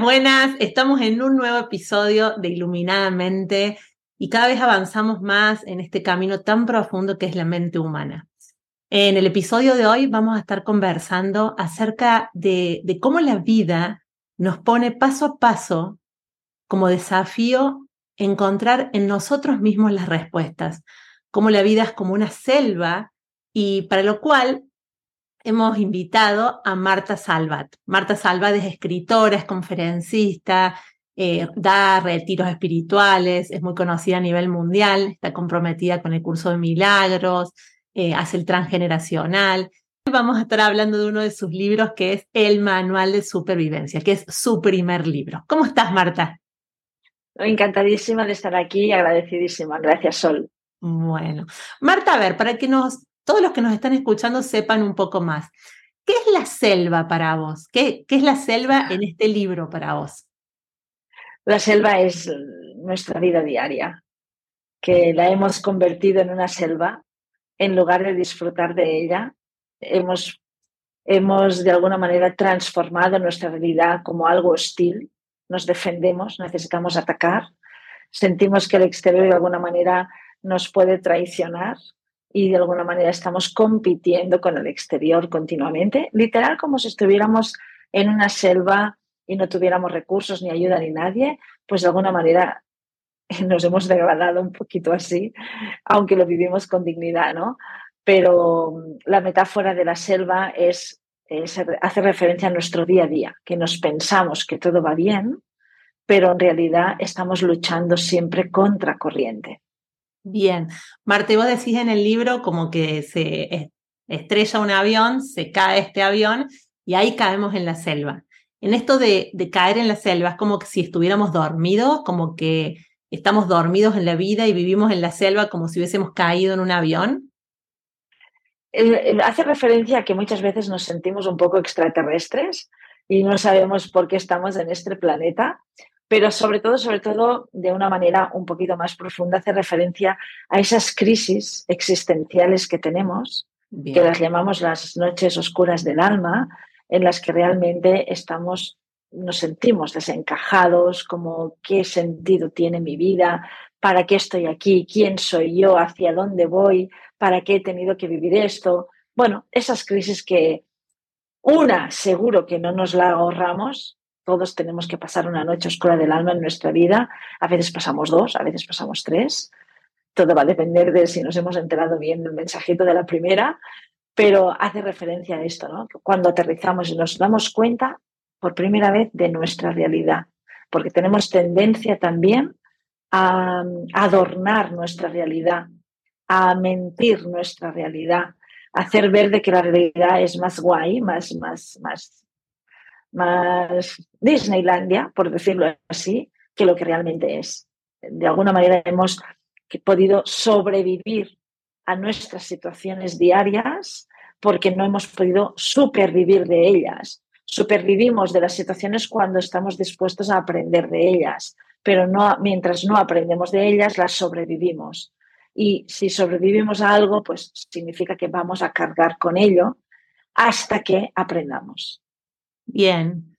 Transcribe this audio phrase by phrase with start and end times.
[0.00, 0.56] Buenas.
[0.58, 3.78] Estamos en un nuevo episodio de Iluminadamente
[4.18, 8.26] y cada vez avanzamos más en este camino tan profundo que es la mente humana.
[8.90, 14.02] En el episodio de hoy vamos a estar conversando acerca de, de cómo la vida
[14.38, 15.98] nos pone paso a paso
[16.68, 20.82] como desafío encontrar en nosotros mismos las respuestas,
[21.30, 23.12] cómo la vida es como una selva
[23.52, 24.64] y para lo cual
[25.44, 27.74] hemos invitado a Marta Salvat.
[27.86, 30.78] Marta Salvat es escritora, es conferencista,
[31.14, 36.50] eh, da retiros espirituales, es muy conocida a nivel mundial, está comprometida con el curso
[36.50, 37.52] de milagros,
[37.94, 39.70] eh, hace el transgeneracional.
[40.10, 44.00] Vamos a estar hablando de uno de sus libros que es El Manual de Supervivencia,
[44.00, 45.44] que es su primer libro.
[45.46, 46.40] ¿Cómo estás, Marta?
[47.34, 49.78] Encantadísima de estar aquí y agradecidísima.
[49.78, 50.50] Gracias, Sol.
[50.80, 51.46] Bueno,
[51.80, 55.20] Marta, a ver, para que nos todos los que nos están escuchando sepan un poco
[55.20, 55.50] más.
[56.04, 57.68] ¿Qué es la selva para vos?
[57.68, 60.26] ¿Qué, es la selva en este libro para vos?
[61.44, 62.30] La selva es
[62.76, 64.04] nuestra vida diaria,
[64.80, 67.04] que la hemos convertido en una selva
[67.58, 69.34] en lugar de disfrutar de ella.
[69.80, 70.40] Hemos,
[71.04, 75.10] hemos de alguna manera transformado nuestra realidad como algo hostil.
[75.48, 77.48] Nos defendemos, necesitamos atacar.
[78.10, 80.08] Sentimos que el exterior de alguna manera
[80.42, 81.76] nos puede traicionar
[82.32, 87.54] y de alguna manera estamos compitiendo con el exterior continuamente, literal como si estuviéramos
[87.92, 92.62] en una selva y no tuviéramos recursos ni ayuda ni nadie, pues de alguna manera
[93.46, 95.32] nos hemos degradado un poquito así,
[95.84, 97.58] aunque lo vivimos con dignidad, ¿no?
[98.04, 101.00] Pero mm, la metáfora de la selva es,
[101.80, 105.38] hace referencia a nuestro día a día, que nos pensamos que todo va bien,
[106.04, 109.62] pero en realidad estamos luchando siempre contra corriente.
[110.24, 110.68] Bien,
[111.04, 113.72] Marte, vos decís en el libro como que se
[114.06, 116.48] estrella un avión, se cae este avión
[116.84, 118.24] y ahí caemos en la selva.
[118.60, 122.76] En esto de, caer en la selva es como que si estuviéramos dormidos, como que
[123.10, 126.60] estamos dormidos en la vida y vivimos en la selva como si hubiésemos caído en
[126.60, 127.32] un avión.
[129.24, 132.70] Hace referencia a que muchas veces nos sentimos un poco extraterrestres
[133.08, 135.60] y no sabemos por qué estamos en este planeta
[136.12, 140.18] pero sobre todo, sobre todo, de una manera un poquito más profunda, hace referencia
[140.50, 143.48] a esas crisis existenciales que tenemos,
[143.82, 146.50] que las llamamos las noches oscuras del alma,
[146.90, 148.76] en las que realmente estamos,
[149.10, 153.48] nos sentimos desencajados, como qué sentido tiene mi vida,
[153.80, 158.08] para qué estoy aquí, quién soy yo, hacia dónde voy, para qué he tenido que
[158.08, 158.88] vivir esto.
[159.16, 160.66] Bueno, esas crisis que
[161.40, 166.12] una seguro que no nos la ahorramos, todos tenemos que pasar una noche oscura del
[166.12, 167.10] alma en nuestra vida.
[167.40, 169.50] A veces pasamos dos, a veces pasamos tres.
[170.14, 173.58] Todo va a depender de si nos hemos enterado bien del mensajito de la primera,
[174.14, 175.88] pero hace referencia a esto, ¿no?
[176.02, 177.98] Cuando aterrizamos y nos damos cuenta
[178.38, 180.26] por primera vez de nuestra realidad,
[180.70, 182.56] porque tenemos tendencia también
[183.10, 185.66] a adornar nuestra realidad,
[186.28, 188.34] a mentir nuestra realidad,
[188.72, 192.21] a hacer ver de que la realidad es más guay, más, más, más
[193.12, 197.68] más Disneylandia, por decirlo así, que lo que realmente es.
[198.00, 199.20] De alguna manera hemos
[199.84, 201.38] podido sobrevivir
[201.86, 204.08] a nuestras situaciones diarias
[204.40, 207.22] porque no hemos podido supervivir de ellas.
[207.44, 212.96] Supervivimos de las situaciones cuando estamos dispuestos a aprender de ellas, pero no, mientras no
[212.96, 215.12] aprendemos de ellas, las sobrevivimos.
[215.54, 219.76] Y si sobrevivimos a algo, pues significa que vamos a cargar con ello
[220.34, 222.01] hasta que aprendamos.
[222.72, 223.36] Bien.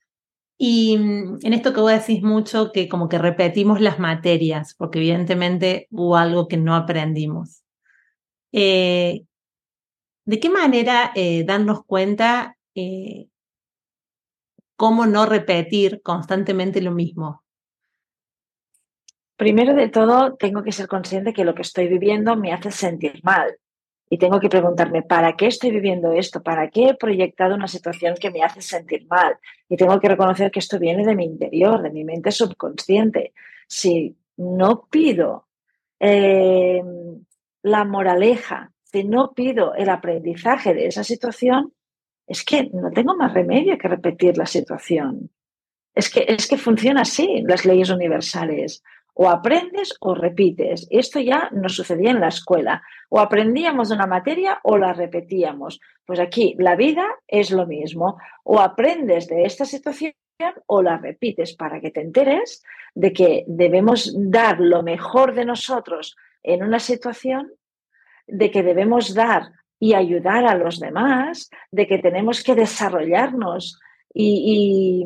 [0.56, 4.98] Y mm, en esto que vos decís mucho, que como que repetimos las materias, porque
[4.98, 7.64] evidentemente hubo algo que no aprendimos.
[8.52, 9.24] Eh,
[10.24, 13.26] ¿De qué manera eh, darnos cuenta eh,
[14.76, 17.42] cómo no repetir constantemente lo mismo?
[19.36, 23.20] Primero de todo, tengo que ser consciente que lo que estoy viviendo me hace sentir
[23.24, 23.58] mal
[24.14, 26.40] y tengo que preguntarme, ¿para qué estoy viviendo esto?
[26.40, 29.38] ¿Para qué he proyectado una situación que me hace sentir mal?
[29.68, 33.32] Y tengo que reconocer que esto viene de mi interior, de mi mente subconsciente.
[33.66, 35.48] Si no pido
[35.98, 36.80] eh,
[37.62, 41.72] la moraleja, si no pido el aprendizaje de esa situación,
[42.24, 45.28] es que no tengo más remedio que repetir la situación.
[45.92, 48.84] Es que, es que funciona así las leyes universales.
[49.14, 50.86] O aprendes o repites.
[50.90, 52.82] Esto ya nos sucedía en la escuela.
[53.08, 55.80] O aprendíamos de una materia o la repetíamos.
[56.04, 58.18] Pues aquí la vida es lo mismo.
[58.42, 60.14] O aprendes de esta situación
[60.66, 62.62] o la repites para que te enteres
[62.94, 67.52] de que debemos dar lo mejor de nosotros en una situación,
[68.26, 73.78] de que debemos dar y ayudar a los demás, de que tenemos que desarrollarnos
[74.12, 75.04] y,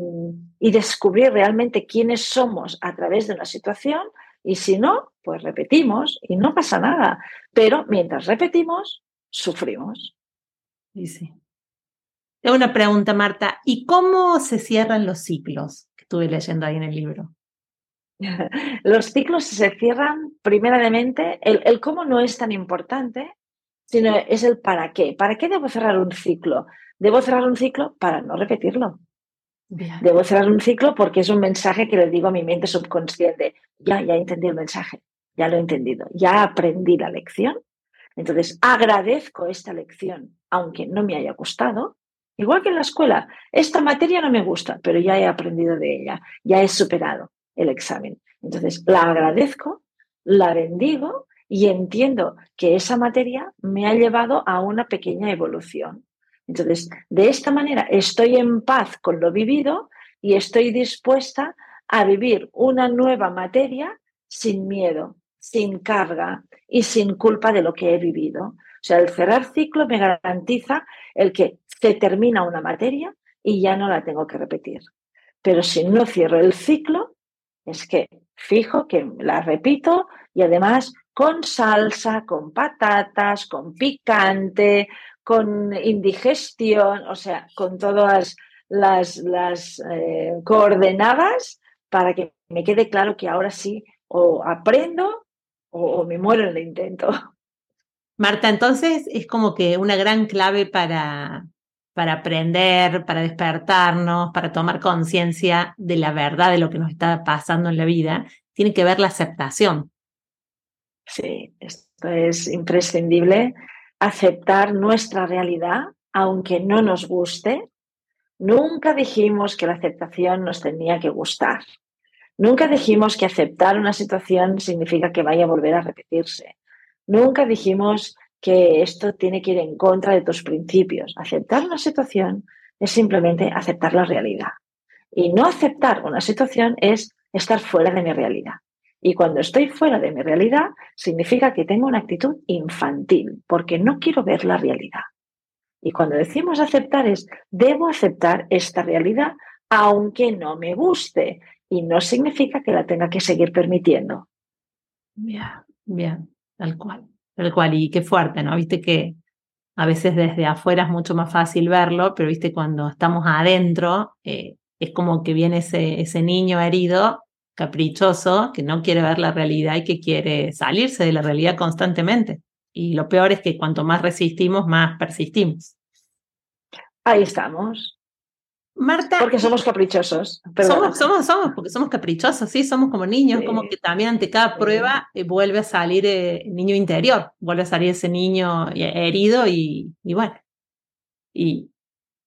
[0.61, 4.03] descubrir realmente quiénes somos a través de una situación
[4.43, 7.23] y si no, pues repetimos y no pasa nada.
[7.53, 10.17] Pero mientras repetimos, sufrimos.
[10.95, 11.33] Y sí.
[12.41, 13.61] Tengo una pregunta, Marta.
[13.65, 17.35] ¿Y cómo se cierran los ciclos que estuve leyendo ahí en el libro?
[18.85, 23.35] los ciclos se cierran primeramente, el, el cómo no es tan importante,
[23.85, 25.15] sino es el para qué.
[25.19, 26.67] ¿Para qué debo cerrar un ciclo?
[26.99, 29.01] Debo cerrar un ciclo para no repetirlo.
[29.69, 33.55] Debo cerrar un ciclo porque es un mensaje que le digo a mi mente subconsciente.
[33.79, 35.01] Ya, ya entendí el mensaje,
[35.37, 37.59] ya lo he entendido, ya aprendí la lección.
[38.17, 41.97] Entonces, agradezco esta lección, aunque no me haya gustado.
[42.37, 46.03] Igual que en la escuela, esta materia no me gusta, pero ya he aprendido de
[46.03, 48.21] ella, ya he superado el examen.
[48.43, 49.83] Entonces, la agradezco,
[50.25, 56.05] la bendigo y entiendo que esa materia me ha llevado a una pequeña evolución.
[56.49, 59.91] Entonces, de esta manera estoy en paz con lo vivido
[60.21, 61.55] y estoy dispuesta
[61.87, 67.95] a vivir una nueva materia sin miedo, sin carga y sin culpa de lo que
[67.95, 68.45] he vivido.
[68.45, 73.77] O sea, el cerrar ciclo me garantiza el que se termina una materia y ya
[73.77, 74.81] no la tengo que repetir.
[75.43, 77.15] Pero si no cierro el ciclo,
[77.65, 84.89] es que fijo que la repito y además con salsa, con patatas, con picante,
[85.29, 88.35] con indigestión, o sea, con todas
[88.71, 91.61] las, las eh, coordenadas
[91.91, 95.27] para que me quede claro que ahora sí o aprendo
[95.69, 97.11] o, me muero en el intento.
[98.17, 101.45] Marta, entonces es como que una gran clave para,
[101.93, 107.23] para aprender, para despertarnos, para tomar conciencia de la verdad de lo que nos está
[107.23, 108.25] pasando en la vida,
[108.55, 109.91] tiene que ver la aceptación.
[111.05, 113.55] Sí, esto es imprescindible
[114.01, 117.69] aceptar nuestra realidad, aunque no nos guste.
[118.39, 121.61] Nunca dijimos que la aceptación nos tenía que gustar.
[122.37, 126.57] Nunca dijimos que aceptar una situación significa que vaya a volver a repetirse.
[127.07, 131.15] Nunca dijimos que esto tiene que ir en contra de tus principios.
[131.17, 132.45] Aceptar una situación
[132.79, 134.53] es simplemente aceptar la realidad.
[135.11, 138.55] Y no aceptar una situación es estar fuera de mi realidad.
[139.01, 143.99] Y cuando estoy fuera de mi realidad, significa que tengo una actitud infantil, porque no
[143.99, 145.03] quiero ver la realidad.
[145.81, 149.33] Y cuando decimos aceptar es, debo aceptar esta realidad,
[149.71, 151.41] aunque no me guste.
[151.71, 154.29] Y no significa que la tenga que seguir permitiendo.
[155.15, 155.45] Bien,
[155.85, 157.05] bien, tal cual,
[157.37, 157.75] tal cual.
[157.75, 158.57] Y qué fuerte, ¿no?
[158.57, 159.15] Viste que
[159.77, 164.57] a veces desde afuera es mucho más fácil verlo, pero viste cuando estamos adentro, eh,
[164.81, 167.23] es como que viene ese, ese niño herido
[167.59, 172.41] caprichoso, que no quiere ver la realidad y que quiere salirse de la realidad constantemente.
[172.73, 175.77] Y lo peor es que cuanto más resistimos, más persistimos.
[177.03, 177.99] Ahí estamos.
[178.77, 179.19] Marta.
[179.19, 180.41] Porque somos caprichosos.
[180.65, 184.57] Somos, somos, somos, porque somos caprichosos, sí, somos como niños, como que también ante cada
[184.57, 189.09] prueba eh, vuelve a salir eh, el niño interior, vuelve a salir ese niño eh,
[189.09, 190.41] herido y, y bueno.
[191.35, 191.73] Y,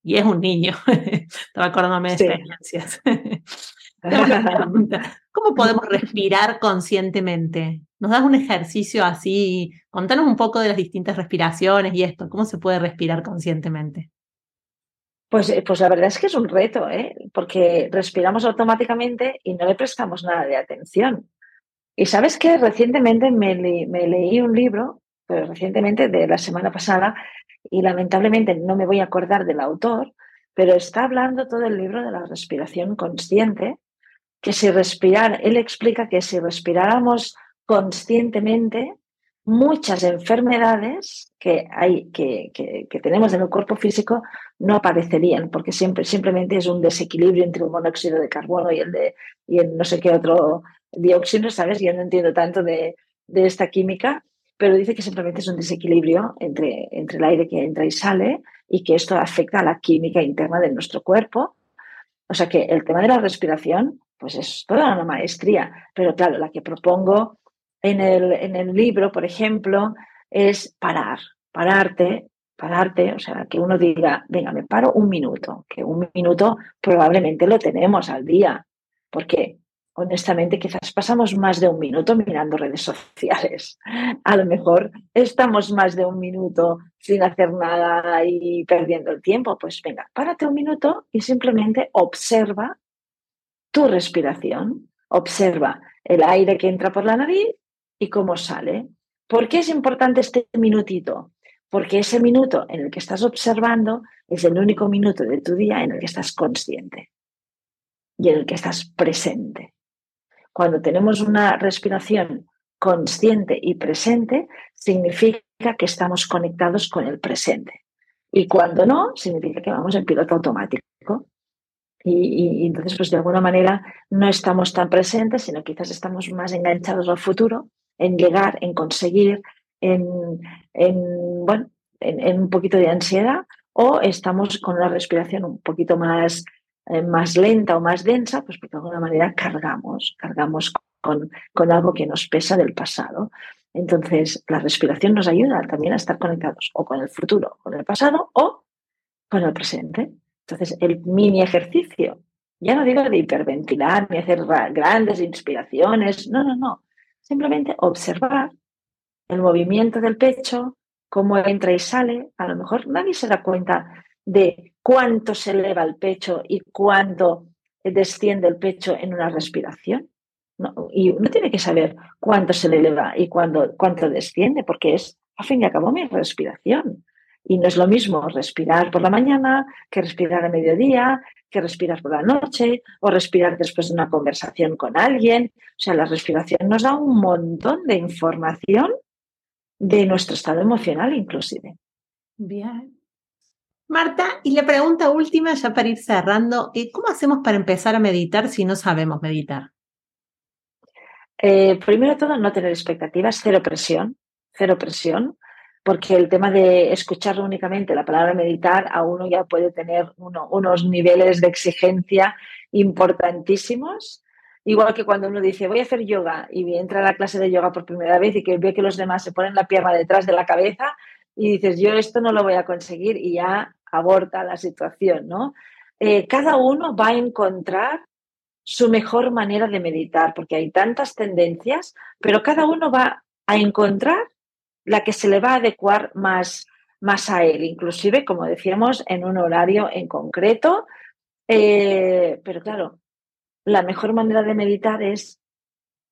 [0.03, 0.75] y es un niño.
[0.87, 3.01] Estaba acordándome de experiencias.
[4.01, 7.81] ¿Cómo podemos respirar conscientemente?
[7.99, 9.71] ¿Nos das un ejercicio así?
[9.89, 12.29] Contanos un poco de las distintas respiraciones y esto.
[12.29, 14.09] ¿Cómo se puede respirar conscientemente?
[15.29, 17.15] Pues, eh, pues la verdad es que es un reto, ¿eh?
[17.33, 21.29] porque respiramos automáticamente y no le prestamos nada de atención.
[21.95, 27.15] Y sabes que recientemente me, me leí un libro, pero recientemente de la semana pasada,
[27.69, 30.13] y lamentablemente no me voy a acordar del autor,
[30.53, 33.77] pero está hablando todo el libro de la respiración consciente
[34.41, 38.95] que si respirar, él explica que si respiráramos conscientemente,
[39.45, 44.23] muchas enfermedades que, hay, que, que, tenemos en el cuerpo físico
[44.59, 48.91] no aparecerían, porque siempre, simplemente es un desequilibrio entre el monóxido de carbono y el
[48.91, 49.15] de
[49.47, 51.79] y no sé qué otro dióxido, ¿sabes?
[51.79, 52.95] Yo no entiendo tanto de,
[53.27, 54.23] de esta química,
[54.57, 58.41] pero dice que simplemente es un desequilibrio entre, entre el aire que entra y sale
[58.67, 61.55] y que esto afecta a la química interna de nuestro cuerpo.
[62.27, 65.89] O sea que el tema de la respiración pues es toda una maestría.
[65.95, 67.39] Pero claro, la que propongo
[67.81, 69.95] en el, en el libro, por ejemplo,
[70.29, 71.19] es parar,
[71.51, 76.57] pararte, pararte, o sea, que uno diga, venga, me paro un minuto, que un minuto
[76.79, 78.63] probablemente lo tenemos al día,
[79.09, 79.57] porque
[79.93, 83.79] honestamente, quizás pasamos más de un minuto mirando redes sociales.
[84.23, 89.57] A lo mejor estamos más de un minuto sin hacer nada y perdiendo el tiempo.
[89.57, 92.77] Pues venga, párate un minuto y simplemente observa
[93.71, 94.89] tu respiración.
[95.09, 97.55] Observa el aire que entra por la nariz
[97.99, 98.87] y cómo sale.
[99.27, 101.31] ¿Por qué es importante este minutito?
[101.69, 105.83] Porque ese minuto en el que estás observando es el único minuto de tu día
[105.83, 107.11] en el que estás consciente
[108.17, 109.73] y en el que estás presente.
[110.53, 112.47] Cuando tenemos una respiración
[112.77, 117.85] consciente y presente, significa que estamos conectados con el presente.
[118.31, 121.27] Y cuando no, significa que vamos en piloto automático.
[122.03, 127.07] Y, entonces, pues de alguna manera no estamos tan presentes, sino quizás estamos más enganchados
[127.07, 129.41] al futuro, en llegar, en conseguir,
[129.81, 130.05] en,
[131.45, 136.43] bueno, en, un poquito de ansiedad, o estamos con la respiración un poquito más
[136.87, 141.71] eh, más lenta o más densa, pues porque de alguna manera cargamos, cargamos con, con
[141.71, 143.31] algo que nos pesa del pasado.
[143.73, 147.85] Entonces, la respiración nos ayuda también a estar conectados o con el futuro, con el
[147.85, 148.63] pasado o
[149.29, 150.11] con el presente.
[150.51, 152.19] Entonces, el mini ejercicio,
[152.59, 156.83] ya no digo de hiperventilar ni hacer grandes inspiraciones, no, no, no.
[157.21, 158.51] Simplemente observar
[159.29, 160.77] el movimiento del pecho,
[161.09, 162.29] cómo entra y sale.
[162.37, 167.47] A lo mejor nadie se da cuenta de cuánto se eleva el pecho y cuánto
[167.83, 170.09] desciende el pecho en una respiración.
[170.93, 175.17] y uno tiene que saber cuánto se le eleva y cuánto, cuánto desciende, porque es,
[175.37, 177.03] a fin y cabo, mi respiración.
[177.43, 182.01] Y no es lo mismo respirar por la mañana que respirar a mediodía, que respirar
[182.01, 185.51] por la noche o respirar después de una conversación con alguien.
[185.55, 188.91] O sea, la respiración nos da un montón de información
[189.79, 191.75] de nuestro estado emocional inclusive.
[192.37, 192.97] Bien.
[193.87, 197.99] Marta, y la pregunta última, ya para ir cerrando, eh, ¿cómo hacemos para empezar a
[197.99, 199.71] meditar si no sabemos meditar?
[201.37, 204.15] Eh, primero de todo, no tener expectativas, cero presión,
[204.53, 205.37] cero presión,
[205.83, 210.85] porque el tema de escuchar únicamente la palabra meditar a uno ya puede tener unos
[210.85, 212.35] niveles de exigencia
[212.71, 214.23] importantísimos.
[214.63, 217.49] Igual que cuando uno dice, voy a hacer yoga y entra a la clase de
[217.49, 220.33] yoga por primera vez y ve que los demás se ponen la pierna detrás de
[220.33, 220.95] la cabeza
[221.35, 225.53] y dices, yo esto no lo voy a conseguir y ya aborta la situación, ¿no?
[225.99, 228.01] Eh, cada uno va a encontrar
[228.63, 234.27] su mejor manera de meditar, porque hay tantas tendencias, pero cada uno va a encontrar
[234.85, 236.67] la que se le va a adecuar más,
[236.99, 240.85] más a él, inclusive, como decíamos, en un horario en concreto.
[241.47, 242.99] Eh, pero claro,
[243.65, 245.39] la mejor manera de meditar es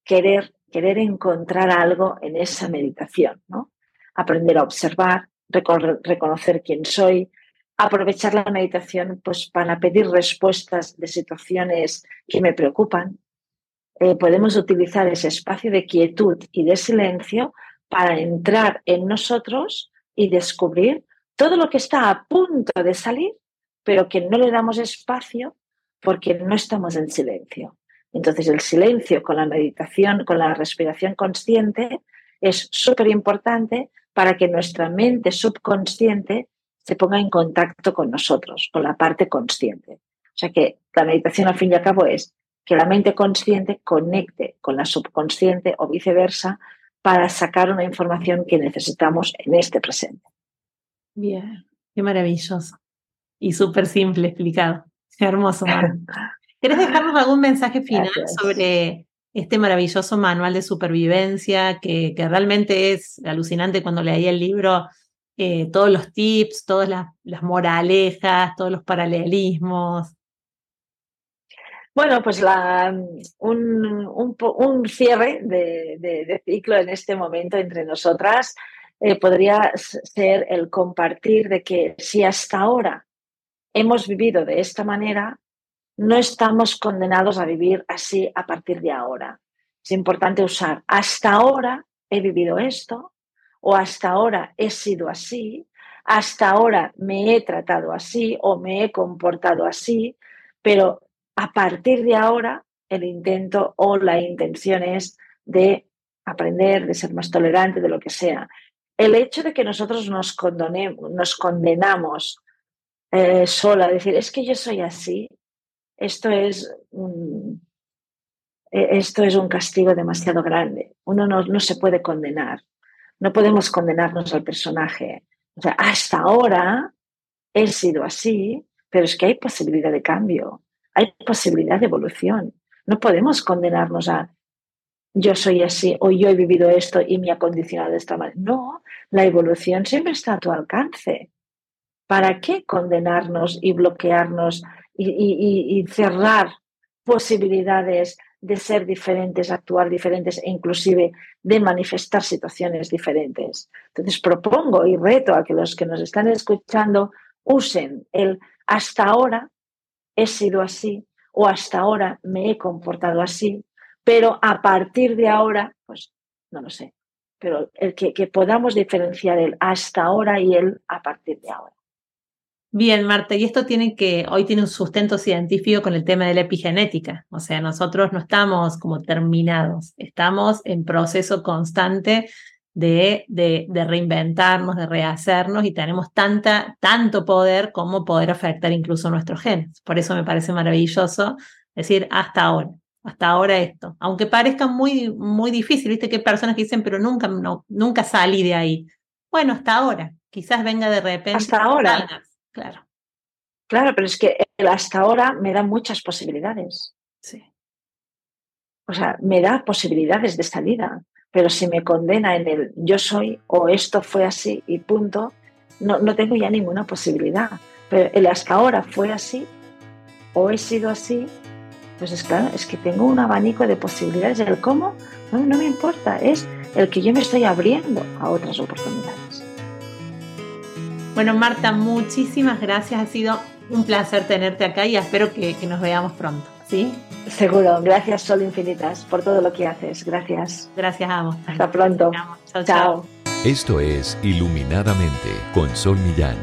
[0.04, 3.72] querer, querer encontrar algo en esa meditación, ¿no?
[4.16, 7.32] Aprender a observar, reconocer quién soy,
[7.78, 13.18] aprovechar la meditación pues, para pedir respuestas de situaciones que me preocupan.
[14.00, 17.54] Eh, podemos utilizar ese espacio de quietud y de silencio
[17.89, 21.03] para entrar en nosotros y descubrir
[21.36, 23.34] todo lo que está a punto de salir,
[23.84, 25.55] pero que no le damos espacio
[26.00, 27.75] porque no estamos en silencio.
[28.13, 32.01] Entonces el silencio con la meditación, con la respiración consciente,
[32.41, 38.84] es súper importante para que nuestra mente subconsciente se ponga en contacto con nosotros, con
[38.84, 39.93] la parte consciente.
[39.93, 42.34] O sea que la meditación al fin y al cabo es
[42.65, 46.60] que la mente consciente conecte con la subconsciente o viceversa
[47.01, 50.24] para sacar una información que necesitamos en este presente.
[51.15, 51.65] Bien,
[51.96, 52.77] qué maravilloso.
[53.39, 54.86] Y súper simple explicado.
[55.18, 55.65] Qué hermoso.
[56.62, 58.10] ¿Quieres dejarnos algún mensaje final
[58.41, 64.88] sobre este maravilloso manual de supervivencia que, que realmente es alucinante cuando leí el libro?
[65.41, 70.10] Eh, todos los tips, todas las, moralejas, todos los paralelismos.
[71.96, 72.93] Bueno, pues la,
[73.39, 78.55] un, cierre de, ciclo en este momento entre nosotras
[79.00, 83.05] eh, podría ser el compartir de que si hasta ahora
[83.74, 85.39] hemos vivido de esta manera,
[85.98, 89.39] no estamos condenados a vivir así a partir de ahora.
[89.84, 93.13] Es importante usar hasta ahora he vivido esto,
[93.62, 95.67] o hasta ahora he sido así,
[96.05, 100.15] hasta ahora me he tratado así o me he comportado así,
[100.62, 101.01] pero
[101.39, 105.88] a partir de ahora el intento o la intención es de
[106.25, 108.50] aprender, de ser más tolerante, de lo que sea.
[108.98, 110.36] El hecho de que nosotros nos,
[111.12, 112.39] nos condenamos
[113.12, 115.29] eh, sola, decir, es que yo soy así,
[115.96, 116.69] esto es,
[118.72, 120.91] e-, esto es un castigo demasiado grande.
[121.05, 122.65] Uno no se puede condenar.
[123.19, 125.24] No podemos condenarnos al personaje.
[125.77, 126.93] Hasta ahora
[127.53, 132.53] he sido así, pero es que hay posibilidad de cambio, hay posibilidad de evolución.
[132.86, 134.34] No podemos condenarnos a
[135.13, 138.39] yo soy así o yo he vivido esto y me ha condicionado de esta manera.
[138.39, 141.31] No, la evolución siempre está a tu alcance.
[142.08, 144.63] ¿Para qué condenarnos y bloquearnos
[144.96, 146.50] y, cerrar
[147.03, 153.69] posibilidades de ser diferentes, actuar diferentes e inclusive de manifestar situaciones diferentes?
[153.89, 157.12] Entonces propongo y reto a que los que nos están escuchando
[157.43, 159.50] usen el hasta ahora
[160.22, 163.64] he sido así o hasta ahora me he comportado así,
[164.04, 166.12] pero a partir de ahora, pues
[166.52, 166.94] no lo sé,
[167.40, 171.74] pero el que, que podamos diferenciar el hasta ahora y el a partir de ahora.
[172.72, 176.36] Bien, Marta, y esto tiene que, hoy tiene un sustento científico con el tema de
[176.36, 177.26] la epigenética.
[177.30, 182.30] O sea, nosotros no estamos como terminados, estamos en proceso constante
[182.80, 189.10] de, de, de, reinventarnos, de rehacernos y tenemos tanta, tanto poder como poder afectar incluso
[189.10, 189.82] nuestros genes.
[189.82, 191.36] Por eso me parece maravilloso
[191.76, 192.70] decir hasta ahora,
[193.04, 193.98] hasta ahora esto.
[194.00, 198.06] Aunque parezca muy, muy difícil, viste que hay personas que dicen, pero nunca, no, nunca
[198.06, 198.88] salí de ahí.
[199.30, 200.14] Bueno, hasta ahora.
[200.30, 201.34] Quizás venga de repente.
[201.34, 202.24] Hasta ahora.
[202.52, 202.88] Claro.
[203.68, 206.96] Claro, pero es que el hasta ahora me da muchas posibilidades.
[207.22, 207.44] Sí.
[208.88, 211.04] O sea, me da posibilidades de salida.
[211.32, 215.34] Pero si me condena en el yo soy o esto fue así y punto,
[215.80, 217.52] no, no tengo ya ninguna posibilidad.
[217.90, 219.46] Pero el hasta ahora fue así
[220.34, 221.26] o he sido así,
[221.98, 224.40] pues es claro, es que tengo un abanico de posibilidades.
[224.40, 224.96] El cómo
[225.32, 229.44] no, no me importa, es el que yo me estoy abriendo a otras oportunidades.
[231.16, 233.02] Bueno, Marta, muchísimas gracias.
[233.02, 236.59] Ha sido un placer tenerte acá y espero que, que nos veamos pronto.
[236.70, 236.94] ¿Sí?
[237.28, 237.82] Seguro.
[237.82, 240.06] Gracias, Sol Infinitas, por todo lo que haces.
[240.06, 240.70] Gracias.
[240.76, 241.36] Gracias a vos.
[241.48, 242.12] Hasta pronto.
[242.54, 243.06] Chao, chao.
[243.44, 246.36] Esto es Iluminadamente con Sol Millán.